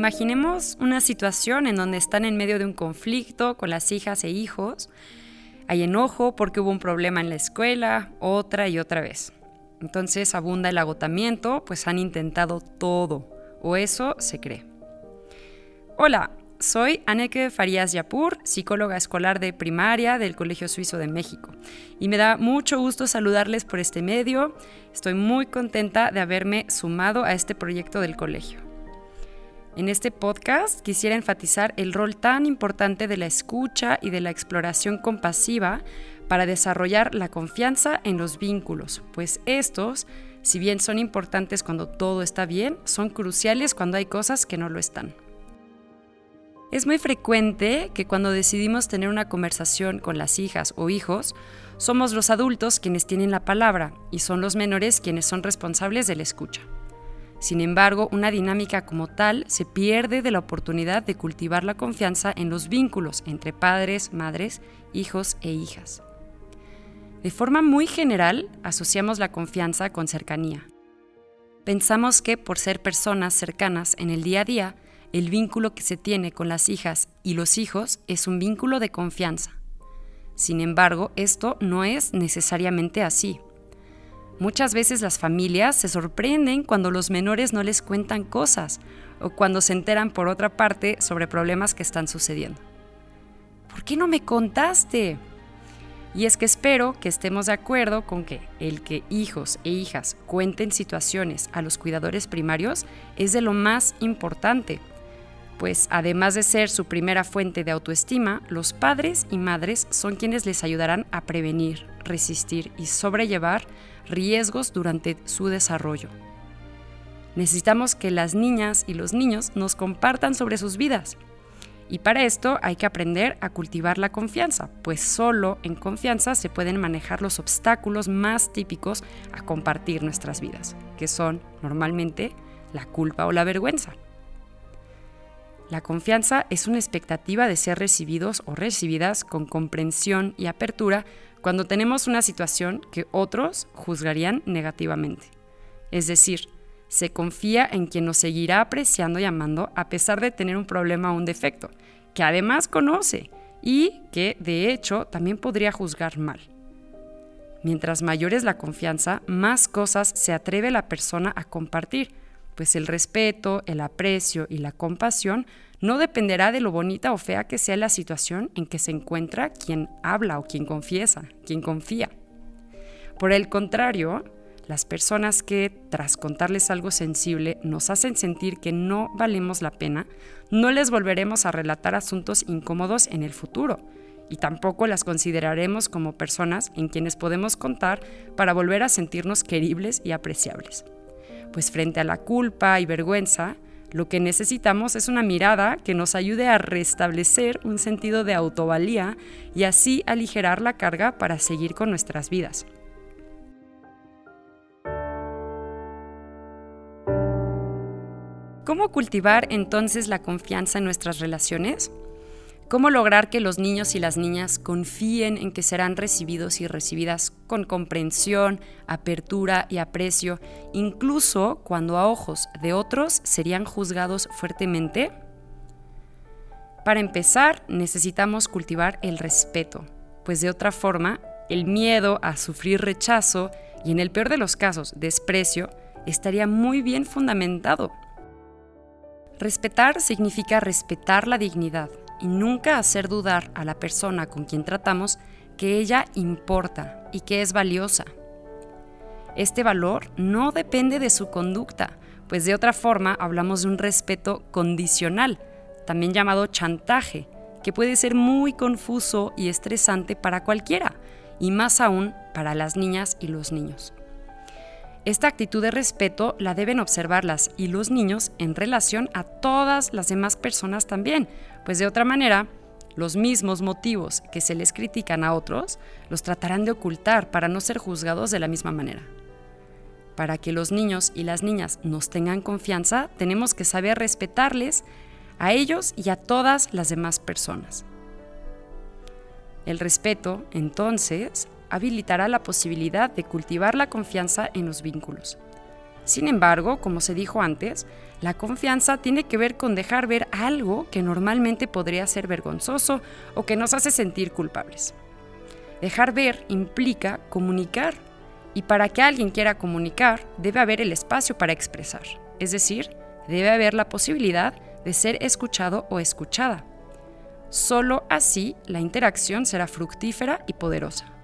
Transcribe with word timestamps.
Imaginemos 0.00 0.78
una 0.80 1.02
situación 1.02 1.66
en 1.66 1.76
donde 1.76 1.98
están 1.98 2.24
en 2.24 2.38
medio 2.38 2.58
de 2.58 2.64
un 2.64 2.72
conflicto 2.72 3.58
con 3.58 3.68
las 3.68 3.92
hijas 3.92 4.24
e 4.24 4.30
hijos. 4.30 4.88
Hay 5.68 5.82
enojo 5.82 6.34
porque 6.34 6.58
hubo 6.58 6.70
un 6.70 6.78
problema 6.78 7.20
en 7.20 7.28
la 7.28 7.34
escuela, 7.34 8.10
otra 8.18 8.66
y 8.68 8.78
otra 8.78 9.02
vez. 9.02 9.34
Entonces 9.82 10.34
abunda 10.34 10.70
el 10.70 10.78
agotamiento, 10.78 11.66
pues 11.66 11.86
han 11.86 11.98
intentado 11.98 12.62
todo, 12.62 13.28
o 13.60 13.76
eso 13.76 14.16
se 14.18 14.40
cree. 14.40 14.64
Hola, 15.98 16.30
soy 16.60 17.02
Anneke 17.04 17.50
Farías 17.50 17.92
Yapur, 17.92 18.38
psicóloga 18.42 18.96
escolar 18.96 19.38
de 19.38 19.52
primaria 19.52 20.18
del 20.18 20.34
Colegio 20.34 20.68
Suizo 20.68 20.96
de 20.96 21.08
México, 21.08 21.52
y 21.98 22.08
me 22.08 22.16
da 22.16 22.38
mucho 22.38 22.78
gusto 22.78 23.06
saludarles 23.06 23.66
por 23.66 23.80
este 23.80 24.00
medio. 24.00 24.56
Estoy 24.94 25.12
muy 25.12 25.44
contenta 25.44 26.10
de 26.10 26.20
haberme 26.20 26.64
sumado 26.70 27.22
a 27.22 27.34
este 27.34 27.54
proyecto 27.54 28.00
del 28.00 28.16
colegio. 28.16 28.69
En 29.76 29.88
este 29.88 30.10
podcast 30.10 30.80
quisiera 30.80 31.14
enfatizar 31.14 31.74
el 31.76 31.92
rol 31.92 32.16
tan 32.16 32.44
importante 32.44 33.06
de 33.06 33.16
la 33.16 33.26
escucha 33.26 33.98
y 34.02 34.10
de 34.10 34.20
la 34.20 34.30
exploración 34.30 34.98
compasiva 34.98 35.82
para 36.28 36.44
desarrollar 36.44 37.14
la 37.14 37.28
confianza 37.28 38.00
en 38.02 38.18
los 38.18 38.38
vínculos, 38.38 39.02
pues 39.12 39.40
estos, 39.46 40.08
si 40.42 40.58
bien 40.58 40.80
son 40.80 40.98
importantes 40.98 41.62
cuando 41.62 41.86
todo 41.88 42.22
está 42.22 42.46
bien, 42.46 42.78
son 42.84 43.10
cruciales 43.10 43.74
cuando 43.74 43.96
hay 43.96 44.06
cosas 44.06 44.44
que 44.44 44.58
no 44.58 44.68
lo 44.68 44.80
están. 44.80 45.14
Es 46.72 46.86
muy 46.86 46.98
frecuente 46.98 47.90
que 47.94 48.06
cuando 48.06 48.30
decidimos 48.30 48.88
tener 48.88 49.08
una 49.08 49.28
conversación 49.28 49.98
con 49.98 50.18
las 50.18 50.38
hijas 50.38 50.72
o 50.76 50.88
hijos, 50.88 51.34
somos 51.78 52.12
los 52.12 52.30
adultos 52.30 52.78
quienes 52.80 53.06
tienen 53.06 53.30
la 53.30 53.44
palabra 53.44 53.92
y 54.10 54.20
son 54.20 54.40
los 54.40 54.54
menores 54.54 55.00
quienes 55.00 55.26
son 55.26 55.42
responsables 55.42 56.06
de 56.06 56.16
la 56.16 56.22
escucha. 56.22 56.60
Sin 57.40 57.62
embargo, 57.62 58.08
una 58.12 58.30
dinámica 58.30 58.84
como 58.84 59.06
tal 59.06 59.44
se 59.48 59.64
pierde 59.64 60.20
de 60.20 60.30
la 60.30 60.38
oportunidad 60.40 61.02
de 61.02 61.14
cultivar 61.14 61.64
la 61.64 61.74
confianza 61.74 62.32
en 62.36 62.50
los 62.50 62.68
vínculos 62.68 63.22
entre 63.26 63.54
padres, 63.54 64.12
madres, 64.12 64.60
hijos 64.92 65.38
e 65.40 65.50
hijas. 65.50 66.02
De 67.22 67.30
forma 67.30 67.62
muy 67.62 67.86
general, 67.86 68.50
asociamos 68.62 69.18
la 69.18 69.32
confianza 69.32 69.90
con 69.90 70.06
cercanía. 70.06 70.66
Pensamos 71.64 72.20
que 72.20 72.36
por 72.36 72.58
ser 72.58 72.82
personas 72.82 73.32
cercanas 73.32 73.94
en 73.98 74.10
el 74.10 74.22
día 74.22 74.42
a 74.42 74.44
día, 74.44 74.76
el 75.12 75.30
vínculo 75.30 75.74
que 75.74 75.82
se 75.82 75.96
tiene 75.96 76.32
con 76.32 76.48
las 76.48 76.68
hijas 76.68 77.08
y 77.22 77.34
los 77.34 77.56
hijos 77.56 78.00
es 78.06 78.26
un 78.26 78.38
vínculo 78.38 78.80
de 78.80 78.90
confianza. 78.90 79.56
Sin 80.34 80.60
embargo, 80.60 81.10
esto 81.16 81.56
no 81.60 81.84
es 81.84 82.12
necesariamente 82.12 83.02
así. 83.02 83.40
Muchas 84.40 84.72
veces 84.72 85.02
las 85.02 85.18
familias 85.18 85.76
se 85.76 85.86
sorprenden 85.86 86.62
cuando 86.62 86.90
los 86.90 87.10
menores 87.10 87.52
no 87.52 87.62
les 87.62 87.82
cuentan 87.82 88.24
cosas 88.24 88.80
o 89.20 89.28
cuando 89.28 89.60
se 89.60 89.74
enteran 89.74 90.10
por 90.10 90.28
otra 90.28 90.48
parte 90.48 90.96
sobre 90.98 91.28
problemas 91.28 91.74
que 91.74 91.82
están 91.82 92.08
sucediendo. 92.08 92.58
¿Por 93.68 93.84
qué 93.84 93.98
no 93.98 94.08
me 94.08 94.20
contaste? 94.20 95.18
Y 96.14 96.24
es 96.24 96.38
que 96.38 96.46
espero 96.46 96.98
que 96.98 97.10
estemos 97.10 97.46
de 97.46 97.52
acuerdo 97.52 98.06
con 98.06 98.24
que 98.24 98.40
el 98.60 98.80
que 98.80 99.02
hijos 99.10 99.58
e 99.62 99.68
hijas 99.68 100.16
cuenten 100.24 100.72
situaciones 100.72 101.50
a 101.52 101.60
los 101.60 101.76
cuidadores 101.76 102.26
primarios 102.26 102.86
es 103.18 103.32
de 103.32 103.42
lo 103.42 103.52
más 103.52 103.94
importante, 104.00 104.80
pues 105.60 105.88
además 105.90 106.34
de 106.34 106.42
ser 106.42 106.70
su 106.70 106.86
primera 106.86 107.22
fuente 107.22 107.64
de 107.64 107.70
autoestima, 107.70 108.40
los 108.48 108.72
padres 108.72 109.26
y 109.30 109.36
madres 109.36 109.86
son 109.90 110.16
quienes 110.16 110.46
les 110.46 110.64
ayudarán 110.64 111.06
a 111.12 111.20
prevenir, 111.20 111.86
resistir 112.02 112.72
y 112.78 112.86
sobrellevar 112.86 113.66
riesgos 114.08 114.72
durante 114.72 115.18
su 115.26 115.48
desarrollo. 115.48 116.08
Necesitamos 117.36 117.94
que 117.94 118.10
las 118.10 118.34
niñas 118.34 118.84
y 118.86 118.94
los 118.94 119.12
niños 119.12 119.52
nos 119.54 119.76
compartan 119.76 120.34
sobre 120.34 120.56
sus 120.56 120.78
vidas. 120.78 121.18
Y 121.90 121.98
para 121.98 122.24
esto 122.24 122.58
hay 122.62 122.76
que 122.76 122.86
aprender 122.86 123.36
a 123.42 123.50
cultivar 123.50 123.98
la 123.98 124.12
confianza, 124.12 124.70
pues 124.80 125.02
solo 125.02 125.58
en 125.62 125.74
confianza 125.74 126.36
se 126.36 126.48
pueden 126.48 126.80
manejar 126.80 127.20
los 127.20 127.38
obstáculos 127.38 128.08
más 128.08 128.50
típicos 128.50 129.04
a 129.34 129.42
compartir 129.42 130.02
nuestras 130.04 130.40
vidas, 130.40 130.74
que 130.96 131.06
son 131.06 131.42
normalmente 131.60 132.32
la 132.72 132.86
culpa 132.86 133.26
o 133.26 133.32
la 133.32 133.44
vergüenza. 133.44 133.92
La 135.70 135.80
confianza 135.82 136.46
es 136.50 136.66
una 136.66 136.78
expectativa 136.78 137.46
de 137.46 137.54
ser 137.54 137.78
recibidos 137.78 138.42
o 138.44 138.56
recibidas 138.56 139.22
con 139.22 139.46
comprensión 139.46 140.34
y 140.36 140.46
apertura 140.46 141.04
cuando 141.42 141.64
tenemos 141.64 142.08
una 142.08 142.22
situación 142.22 142.80
que 142.90 143.06
otros 143.12 143.68
juzgarían 143.72 144.42
negativamente. 144.46 145.28
Es 145.92 146.08
decir, 146.08 146.48
se 146.88 147.12
confía 147.12 147.68
en 147.70 147.86
quien 147.86 148.04
nos 148.04 148.16
seguirá 148.16 148.60
apreciando 148.60 149.20
y 149.20 149.24
amando 149.24 149.70
a 149.76 149.88
pesar 149.88 150.20
de 150.20 150.32
tener 150.32 150.56
un 150.56 150.66
problema 150.66 151.12
o 151.12 151.16
un 151.16 151.24
defecto, 151.24 151.70
que 152.14 152.24
además 152.24 152.66
conoce 152.66 153.30
y 153.62 154.02
que, 154.10 154.36
de 154.40 154.72
hecho, 154.72 155.04
también 155.04 155.38
podría 155.38 155.70
juzgar 155.70 156.18
mal. 156.18 156.40
Mientras 157.62 158.02
mayor 158.02 158.34
es 158.34 158.42
la 158.42 158.58
confianza, 158.58 159.22
más 159.28 159.68
cosas 159.68 160.10
se 160.16 160.32
atreve 160.32 160.72
la 160.72 160.88
persona 160.88 161.32
a 161.36 161.44
compartir, 161.44 162.10
pues 162.60 162.76
el 162.76 162.86
respeto, 162.86 163.62
el 163.64 163.80
aprecio 163.80 164.46
y 164.50 164.58
la 164.58 164.70
compasión 164.70 165.46
no 165.80 165.96
dependerá 165.96 166.52
de 166.52 166.60
lo 166.60 166.70
bonita 166.70 167.10
o 167.14 167.16
fea 167.16 167.44
que 167.44 167.56
sea 167.56 167.74
la 167.78 167.88
situación 167.88 168.50
en 168.54 168.66
que 168.66 168.78
se 168.78 168.90
encuentra 168.90 169.48
quien 169.50 169.88
habla 170.02 170.38
o 170.38 170.44
quien 170.44 170.66
confiesa, 170.66 171.22
quien 171.46 171.62
confía. 171.62 172.10
Por 173.18 173.32
el 173.32 173.48
contrario, 173.48 174.24
las 174.66 174.84
personas 174.84 175.42
que, 175.42 175.72
tras 175.88 176.18
contarles 176.18 176.70
algo 176.70 176.90
sensible, 176.90 177.56
nos 177.62 177.88
hacen 177.88 178.14
sentir 178.14 178.58
que 178.58 178.72
no 178.72 179.08
valemos 179.16 179.62
la 179.62 179.70
pena, 179.70 180.06
no 180.50 180.70
les 180.70 180.90
volveremos 180.90 181.46
a 181.46 181.52
relatar 181.52 181.94
asuntos 181.94 182.44
incómodos 182.46 183.06
en 183.06 183.22
el 183.22 183.32
futuro 183.32 183.78
y 184.28 184.36
tampoco 184.36 184.86
las 184.86 185.02
consideraremos 185.02 185.88
como 185.88 186.18
personas 186.18 186.72
en 186.76 186.88
quienes 186.88 187.16
podemos 187.16 187.56
contar 187.56 188.02
para 188.36 188.52
volver 188.52 188.82
a 188.82 188.90
sentirnos 188.90 189.44
queribles 189.44 190.02
y 190.04 190.10
apreciables 190.10 190.84
pues 191.52 191.70
frente 191.70 192.00
a 192.00 192.04
la 192.04 192.18
culpa 192.18 192.80
y 192.80 192.86
vergüenza, 192.86 193.56
lo 193.92 194.08
que 194.08 194.20
necesitamos 194.20 194.94
es 194.94 195.08
una 195.08 195.22
mirada 195.22 195.76
que 195.76 195.94
nos 195.94 196.14
ayude 196.14 196.46
a 196.46 196.58
restablecer 196.58 197.60
un 197.64 197.78
sentido 197.78 198.22
de 198.22 198.34
autovalía 198.34 199.16
y 199.54 199.64
así 199.64 200.02
aligerar 200.06 200.62
la 200.62 200.74
carga 200.74 201.18
para 201.18 201.38
seguir 201.38 201.74
con 201.74 201.90
nuestras 201.90 202.30
vidas. 202.30 202.66
¿Cómo 208.64 208.92
cultivar 208.92 209.48
entonces 209.50 210.06
la 210.06 210.22
confianza 210.22 210.78
en 210.78 210.84
nuestras 210.84 211.18
relaciones? 211.18 211.90
¿Cómo 212.70 212.90
lograr 212.90 213.30
que 213.30 213.40
los 213.40 213.58
niños 213.58 213.96
y 213.96 213.98
las 213.98 214.16
niñas 214.16 214.60
confíen 214.60 215.38
en 215.38 215.50
que 215.50 215.60
serán 215.60 215.96
recibidos 215.96 216.60
y 216.60 216.68
recibidas 216.68 217.32
con 217.48 217.64
comprensión, 217.64 218.60
apertura 218.86 219.66
y 219.68 219.78
aprecio, 219.78 220.38
incluso 220.72 221.62
cuando 221.64 221.98
a 221.98 222.06
ojos 222.06 222.48
de 222.62 222.72
otros 222.72 223.22
serían 223.24 223.64
juzgados 223.64 224.28
fuertemente? 224.38 225.10
Para 226.84 227.00
empezar, 227.00 227.64
necesitamos 227.66 228.46
cultivar 228.46 229.00
el 229.02 229.18
respeto, 229.18 229.84
pues 230.24 230.40
de 230.40 230.48
otra 230.48 230.70
forma, 230.70 231.18
el 231.48 231.64
miedo 231.64 232.20
a 232.22 232.36
sufrir 232.36 232.80
rechazo 232.80 233.50
y 233.84 233.90
en 233.90 233.98
el 233.98 234.12
peor 234.12 234.28
de 234.28 234.38
los 234.38 234.54
casos, 234.54 234.94
desprecio, 234.94 235.70
estaría 236.06 236.46
muy 236.46 236.82
bien 236.82 237.04
fundamentado. 237.04 237.90
Respetar 239.40 240.00
significa 240.00 240.60
respetar 240.60 241.26
la 241.26 241.36
dignidad, 241.36 241.90
y 242.20 242.26
nunca 242.26 242.78
hacer 242.78 243.08
dudar 243.08 243.50
a 243.54 243.64
la 243.64 243.74
persona 243.74 244.26
con 244.26 244.44
quien 244.44 244.64
tratamos 244.64 245.18
que 245.56 245.78
ella 245.78 246.04
importa 246.14 247.08
y 247.12 247.20
que 247.20 247.42
es 247.42 247.52
valiosa. 247.52 248.04
Este 249.36 249.62
valor 249.62 250.10
no 250.16 250.52
depende 250.52 250.98
de 250.98 251.10
su 251.10 251.30
conducta, 251.30 251.98
pues 252.28 252.44
de 252.44 252.54
otra 252.54 252.72
forma 252.72 253.14
hablamos 253.14 253.62
de 253.62 253.68
un 253.68 253.78
respeto 253.78 254.42
condicional, 254.50 255.38
también 255.86 256.12
llamado 256.12 256.46
chantaje, 256.46 257.28
que 257.62 257.72
puede 257.72 257.96
ser 257.96 258.14
muy 258.14 258.52
confuso 258.52 259.32
y 259.36 259.48
estresante 259.48 260.16
para 260.16 260.44
cualquiera, 260.44 260.94
y 261.38 261.50
más 261.50 261.80
aún 261.80 262.14
para 262.34 262.54
las 262.54 262.76
niñas 262.76 263.16
y 263.20 263.28
los 263.28 263.52
niños. 263.52 263.92
Esta 265.06 265.28
actitud 265.28 265.62
de 265.62 265.70
respeto 265.70 266.36
la 266.38 266.54
deben 266.54 266.78
observar 266.78 267.24
las 267.24 267.50
y 267.56 267.68
los 267.68 267.90
niños 267.90 268.32
en 268.38 268.54
relación 268.54 269.08
a 269.14 269.24
todas 269.24 269.94
las 269.94 270.08
demás 270.08 270.36
personas 270.36 270.86
también, 270.86 271.26
pues 271.64 271.78
de 271.78 271.86
otra 271.86 272.04
manera, 272.04 272.48
los 272.96 273.16
mismos 273.16 273.62
motivos 273.62 274.20
que 274.32 274.42
se 274.42 274.54
les 274.54 274.74
critican 274.74 275.24
a 275.24 275.32
otros, 275.32 275.78
los 276.10 276.22
tratarán 276.22 276.66
de 276.66 276.72
ocultar 276.72 277.30
para 277.30 277.48
no 277.48 277.60
ser 277.60 277.78
juzgados 277.78 278.30
de 278.30 278.40
la 278.40 278.48
misma 278.48 278.72
manera. 278.72 279.00
Para 280.16 280.36
que 280.36 280.52
los 280.52 280.70
niños 280.70 281.12
y 281.14 281.22
las 281.22 281.42
niñas 281.42 281.78
nos 281.82 282.10
tengan 282.10 282.42
confianza, 282.42 283.08
tenemos 283.16 283.54
que 283.54 283.64
saber 283.64 283.98
respetarles 283.98 284.84
a 285.38 285.52
ellos 285.52 285.94
y 285.96 286.10
a 286.10 286.16
todas 286.16 286.74
las 286.74 286.90
demás 286.90 287.20
personas. 287.20 287.86
El 289.64 289.78
respeto, 289.78 290.44
entonces, 290.50 291.48
habilitará 291.70 292.28
la 292.28 292.42
posibilidad 292.42 293.10
de 293.10 293.24
cultivar 293.24 293.74
la 293.74 293.88
confianza 293.88 294.50
en 294.52 294.66
los 294.66 294.82
vínculos. 294.82 295.38
Sin 296.04 296.28
embargo, 296.28 296.80
como 296.80 297.00
se 297.00 297.14
dijo 297.14 297.40
antes, 297.40 297.86
la 298.20 298.34
confianza 298.34 298.98
tiene 298.98 299.24
que 299.24 299.36
ver 299.36 299.56
con 299.56 299.74
dejar 299.74 300.06
ver 300.06 300.28
algo 300.32 300.86
que 300.90 301.02
normalmente 301.02 301.68
podría 301.68 302.06
ser 302.06 302.26
vergonzoso 302.26 303.00
o 303.34 303.46
que 303.46 303.56
nos 303.56 303.74
hace 303.74 303.90
sentir 303.90 304.32
culpables. 304.32 304.94
Dejar 305.80 306.12
ver 306.12 306.44
implica 306.48 307.20
comunicar 307.30 307.94
y 308.52 308.62
para 308.62 308.88
que 308.88 309.02
alguien 309.02 309.30
quiera 309.30 309.56
comunicar 309.56 310.20
debe 310.36 310.60
haber 310.60 310.80
el 310.80 310.92
espacio 310.92 311.38
para 311.38 311.52
expresar, 311.52 312.02
es 312.38 312.50
decir, 312.50 312.90
debe 313.28 313.50
haber 313.50 313.74
la 313.74 313.88
posibilidad 313.88 314.54
de 314.84 314.92
ser 314.92 315.16
escuchado 315.22 315.86
o 315.90 316.00
escuchada. 316.00 316.64
Solo 317.48 318.04
así 318.08 318.56
la 318.66 318.80
interacción 318.80 319.46
será 319.46 319.66
fructífera 319.66 320.44
y 320.46 320.54
poderosa. 320.54 321.19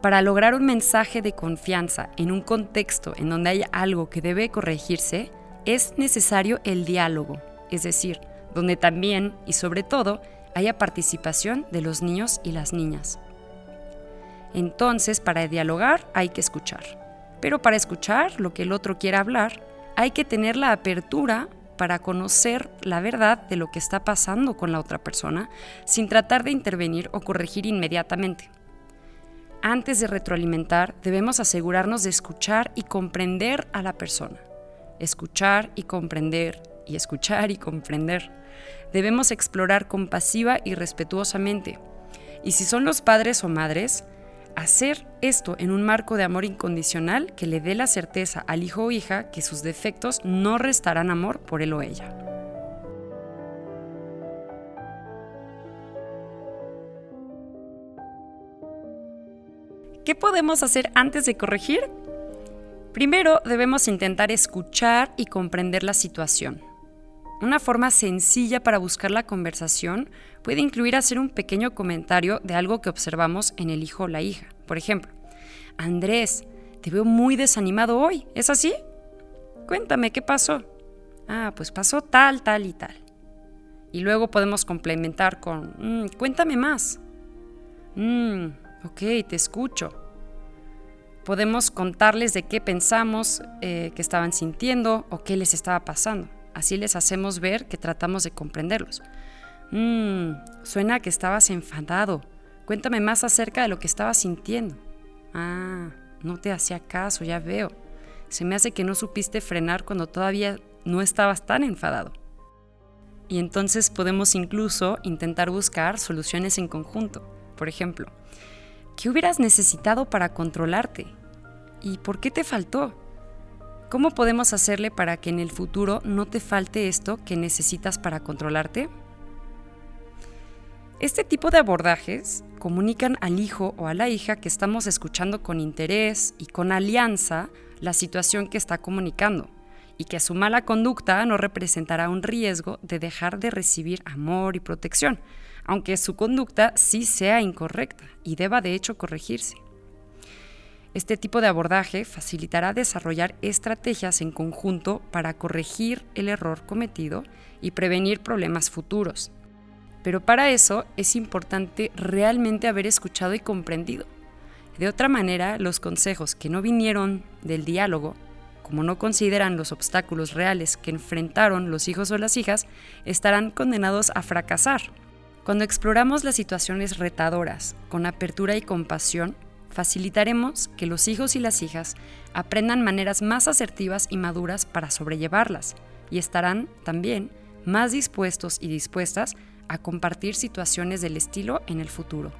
Para 0.00 0.22
lograr 0.22 0.54
un 0.54 0.64
mensaje 0.64 1.20
de 1.20 1.32
confianza 1.32 2.08
en 2.16 2.32
un 2.32 2.40
contexto 2.40 3.12
en 3.16 3.28
donde 3.28 3.50
haya 3.50 3.68
algo 3.70 4.08
que 4.08 4.22
debe 4.22 4.48
corregirse, 4.48 5.30
es 5.66 5.92
necesario 5.98 6.58
el 6.64 6.86
diálogo, 6.86 7.38
es 7.70 7.82
decir, 7.82 8.18
donde 8.54 8.76
también 8.76 9.34
y 9.46 9.52
sobre 9.52 9.82
todo 9.82 10.22
haya 10.54 10.78
participación 10.78 11.66
de 11.70 11.82
los 11.82 12.00
niños 12.00 12.40
y 12.42 12.52
las 12.52 12.72
niñas. 12.72 13.18
Entonces, 14.54 15.20
para 15.20 15.46
dialogar 15.48 16.10
hay 16.14 16.30
que 16.30 16.40
escuchar. 16.40 16.82
Pero 17.42 17.60
para 17.60 17.76
escuchar 17.76 18.40
lo 18.40 18.54
que 18.54 18.62
el 18.62 18.72
otro 18.72 18.98
quiera 18.98 19.20
hablar, 19.20 19.62
hay 19.96 20.12
que 20.12 20.24
tener 20.24 20.56
la 20.56 20.72
apertura 20.72 21.48
para 21.76 21.98
conocer 21.98 22.70
la 22.82 23.00
verdad 23.00 23.38
de 23.48 23.56
lo 23.56 23.70
que 23.70 23.78
está 23.78 24.04
pasando 24.04 24.56
con 24.56 24.72
la 24.72 24.80
otra 24.80 24.98
persona 24.98 25.50
sin 25.84 26.08
tratar 26.08 26.42
de 26.42 26.50
intervenir 26.50 27.10
o 27.12 27.20
corregir 27.20 27.66
inmediatamente. 27.66 28.50
Antes 29.62 30.00
de 30.00 30.06
retroalimentar, 30.06 30.94
debemos 31.02 31.38
asegurarnos 31.38 32.02
de 32.02 32.08
escuchar 32.08 32.72
y 32.74 32.82
comprender 32.82 33.68
a 33.74 33.82
la 33.82 33.92
persona. 33.92 34.38
Escuchar 34.98 35.70
y 35.74 35.82
comprender, 35.82 36.62
y 36.86 36.96
escuchar 36.96 37.50
y 37.50 37.56
comprender. 37.56 38.30
Debemos 38.94 39.30
explorar 39.30 39.86
compasiva 39.86 40.58
y 40.64 40.74
respetuosamente. 40.74 41.78
Y 42.42 42.52
si 42.52 42.64
son 42.64 42.86
los 42.86 43.02
padres 43.02 43.44
o 43.44 43.50
madres, 43.50 44.04
hacer 44.56 45.06
esto 45.20 45.56
en 45.58 45.70
un 45.70 45.82
marco 45.82 46.16
de 46.16 46.24
amor 46.24 46.46
incondicional 46.46 47.34
que 47.34 47.46
le 47.46 47.60
dé 47.60 47.74
la 47.74 47.86
certeza 47.86 48.42
al 48.46 48.62
hijo 48.62 48.84
o 48.84 48.90
hija 48.90 49.30
que 49.30 49.42
sus 49.42 49.62
defectos 49.62 50.20
no 50.24 50.56
restarán 50.56 51.10
amor 51.10 51.40
por 51.40 51.60
él 51.60 51.74
o 51.74 51.82
ella. 51.82 52.29
¿Qué 60.04 60.14
podemos 60.14 60.62
hacer 60.62 60.90
antes 60.94 61.26
de 61.26 61.36
corregir? 61.36 61.80
Primero 62.92 63.40
debemos 63.44 63.86
intentar 63.86 64.32
escuchar 64.32 65.12
y 65.16 65.26
comprender 65.26 65.82
la 65.82 65.94
situación. 65.94 66.62
Una 67.42 67.58
forma 67.58 67.90
sencilla 67.90 68.62
para 68.62 68.78
buscar 68.78 69.10
la 69.10 69.26
conversación 69.26 70.10
puede 70.42 70.60
incluir 70.60 70.96
hacer 70.96 71.18
un 71.18 71.28
pequeño 71.28 71.74
comentario 71.74 72.40
de 72.42 72.54
algo 72.54 72.80
que 72.80 72.90
observamos 72.90 73.52
en 73.56 73.70
el 73.70 73.82
hijo 73.82 74.04
o 74.04 74.08
la 74.08 74.22
hija. 74.22 74.46
Por 74.66 74.78
ejemplo, 74.78 75.12
Andrés, 75.76 76.44
te 76.80 76.90
veo 76.90 77.04
muy 77.04 77.36
desanimado 77.36 77.98
hoy, 77.98 78.26
¿es 78.34 78.50
así? 78.50 78.74
Cuéntame, 79.66 80.10
¿qué 80.10 80.22
pasó? 80.22 80.62
Ah, 81.28 81.52
pues 81.54 81.70
pasó 81.70 82.00
tal, 82.00 82.42
tal 82.42 82.66
y 82.66 82.72
tal. 82.72 82.94
Y 83.92 84.00
luego 84.00 84.30
podemos 84.30 84.64
complementar 84.64 85.40
con, 85.40 85.74
mm, 85.78 86.08
cuéntame 86.18 86.56
más. 86.56 86.98
Mmm, 87.94 88.48
Ok, 88.84 89.00
te 89.28 89.36
escucho. 89.36 89.90
Podemos 91.24 91.70
contarles 91.70 92.32
de 92.32 92.44
qué 92.44 92.60
pensamos 92.60 93.42
eh, 93.60 93.92
que 93.94 94.02
estaban 94.02 94.32
sintiendo 94.32 95.06
o 95.10 95.22
qué 95.22 95.36
les 95.36 95.52
estaba 95.52 95.84
pasando. 95.84 96.28
Así 96.54 96.76
les 96.76 96.96
hacemos 96.96 97.40
ver 97.40 97.66
que 97.66 97.76
tratamos 97.76 98.24
de 98.24 98.30
comprenderlos. 98.30 99.02
Mmm, 99.70 100.32
suena 100.62 101.00
que 101.00 101.10
estabas 101.10 101.50
enfadado. 101.50 102.22
Cuéntame 102.64 103.00
más 103.00 103.22
acerca 103.22 103.62
de 103.62 103.68
lo 103.68 103.78
que 103.78 103.86
estabas 103.86 104.18
sintiendo. 104.18 104.76
Ah, 105.34 105.90
no 106.22 106.38
te 106.38 106.52
hacía 106.52 106.80
caso, 106.80 107.24
ya 107.24 107.38
veo. 107.38 107.70
Se 108.28 108.44
me 108.44 108.54
hace 108.54 108.72
que 108.72 108.84
no 108.84 108.94
supiste 108.94 109.40
frenar 109.40 109.84
cuando 109.84 110.06
todavía 110.06 110.56
no 110.84 111.02
estabas 111.02 111.46
tan 111.46 111.64
enfadado. 111.64 112.12
Y 113.28 113.38
entonces 113.38 113.90
podemos 113.90 114.34
incluso 114.34 114.98
intentar 115.02 115.50
buscar 115.50 115.98
soluciones 115.98 116.58
en 116.58 116.66
conjunto. 116.66 117.22
Por 117.56 117.68
ejemplo, 117.68 118.06
¿Qué 118.96 119.08
hubieras 119.08 119.38
necesitado 119.38 120.08
para 120.08 120.34
controlarte? 120.34 121.06
¿Y 121.82 121.98
por 121.98 122.20
qué 122.20 122.30
te 122.30 122.44
faltó? 122.44 122.94
¿Cómo 123.90 124.10
podemos 124.10 124.52
hacerle 124.52 124.90
para 124.90 125.16
que 125.16 125.30
en 125.30 125.40
el 125.40 125.50
futuro 125.50 126.00
no 126.04 126.26
te 126.26 126.38
falte 126.38 126.88
esto 126.88 127.18
que 127.24 127.36
necesitas 127.36 127.98
para 127.98 128.20
controlarte? 128.20 128.88
Este 131.00 131.24
tipo 131.24 131.50
de 131.50 131.58
abordajes 131.58 132.44
comunican 132.58 133.16
al 133.22 133.40
hijo 133.40 133.74
o 133.78 133.88
a 133.88 133.94
la 133.94 134.08
hija 134.10 134.36
que 134.36 134.48
estamos 134.48 134.86
escuchando 134.86 135.42
con 135.42 135.58
interés 135.58 136.34
y 136.38 136.46
con 136.46 136.72
alianza 136.72 137.48
la 137.80 137.94
situación 137.94 138.48
que 138.48 138.58
está 138.58 138.78
comunicando 138.78 139.48
y 139.96 140.04
que 140.04 140.20
su 140.20 140.34
mala 140.34 140.64
conducta 140.64 141.24
no 141.26 141.36
representará 141.36 142.08
un 142.10 142.22
riesgo 142.22 142.78
de 142.82 142.98
dejar 142.98 143.38
de 143.38 143.50
recibir 143.50 144.02
amor 144.04 144.56
y 144.56 144.60
protección, 144.60 145.18
aunque 145.64 145.96
su 145.96 146.16
conducta 146.16 146.72
sí 146.76 147.04
sea 147.04 147.40
incorrecta 147.40 148.04
y 148.24 148.36
deba 148.36 148.60
de 148.60 148.74
hecho 148.74 148.96
corregirse. 148.96 149.56
Este 150.92 151.16
tipo 151.16 151.40
de 151.40 151.46
abordaje 151.46 152.04
facilitará 152.04 152.72
desarrollar 152.72 153.36
estrategias 153.42 154.20
en 154.20 154.32
conjunto 154.32 155.00
para 155.12 155.34
corregir 155.34 156.04
el 156.16 156.28
error 156.28 156.66
cometido 156.66 157.22
y 157.60 157.70
prevenir 157.70 158.20
problemas 158.20 158.70
futuros. 158.70 159.30
Pero 160.02 160.20
para 160.20 160.50
eso 160.50 160.86
es 160.96 161.14
importante 161.14 161.92
realmente 161.94 162.66
haber 162.66 162.86
escuchado 162.86 163.34
y 163.34 163.38
comprendido. 163.38 164.06
De 164.78 164.88
otra 164.88 165.08
manera, 165.08 165.58
los 165.58 165.78
consejos 165.78 166.34
que 166.34 166.48
no 166.48 166.60
vinieron 166.60 167.22
del 167.42 167.64
diálogo, 167.64 168.16
como 168.62 168.82
no 168.82 168.98
consideran 168.98 169.56
los 169.56 169.72
obstáculos 169.72 170.34
reales 170.34 170.76
que 170.76 170.90
enfrentaron 170.90 171.70
los 171.70 171.86
hijos 171.86 172.10
o 172.10 172.18
las 172.18 172.36
hijas, 172.36 172.66
estarán 173.04 173.50
condenados 173.52 174.10
a 174.14 174.22
fracasar 174.22 174.82
cuando 175.50 175.64
exploramos 175.64 176.22
las 176.22 176.36
situaciones 176.36 176.98
retadoras 176.98 177.74
con 177.88 178.06
apertura 178.06 178.54
y 178.54 178.62
compasión, 178.62 179.34
facilitaremos 179.68 180.70
que 180.76 180.86
los 180.86 181.08
hijos 181.08 181.34
y 181.34 181.40
las 181.40 181.62
hijas 181.62 181.96
aprendan 182.34 182.84
maneras 182.84 183.20
más 183.20 183.48
asertivas 183.48 184.06
y 184.10 184.16
maduras 184.16 184.64
para 184.64 184.92
sobrellevarlas 184.92 185.74
y 186.08 186.18
estarán 186.18 186.68
también 186.84 187.32
más 187.64 187.90
dispuestos 187.90 188.58
y 188.60 188.68
dispuestas 188.68 189.34
a 189.66 189.78
compartir 189.78 190.36
situaciones 190.36 191.00
del 191.00 191.16
estilo 191.16 191.62
en 191.66 191.80
el 191.80 191.88
futuro. 191.88 192.30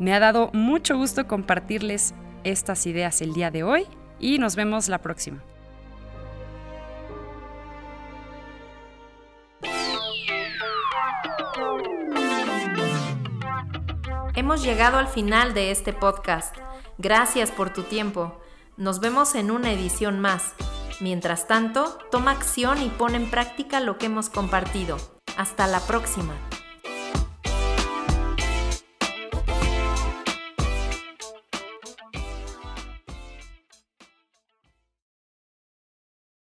Me 0.00 0.14
ha 0.14 0.18
dado 0.18 0.50
mucho 0.52 0.96
gusto 0.96 1.28
compartirles 1.28 2.12
estas 2.42 2.88
ideas 2.88 3.22
el 3.22 3.34
día 3.34 3.52
de 3.52 3.62
hoy 3.62 3.86
y 4.18 4.38
nos 4.38 4.56
vemos 4.56 4.88
la 4.88 4.98
próxima. 4.98 5.44
Hemos 14.52 14.64
llegado 14.66 14.98
al 14.98 15.08
final 15.08 15.54
de 15.54 15.70
este 15.70 15.94
podcast. 15.94 16.54
Gracias 16.98 17.50
por 17.50 17.72
tu 17.72 17.84
tiempo. 17.84 18.38
Nos 18.76 19.00
vemos 19.00 19.34
en 19.34 19.50
una 19.50 19.72
edición 19.72 20.20
más. 20.20 20.52
Mientras 21.00 21.48
tanto, 21.48 21.96
toma 22.10 22.32
acción 22.32 22.82
y 22.82 22.90
pon 22.90 23.14
en 23.14 23.30
práctica 23.30 23.80
lo 23.80 23.96
que 23.96 24.04
hemos 24.06 24.28
compartido. 24.28 24.98
Hasta 25.38 25.66
la 25.66 25.80
próxima. 25.80 26.34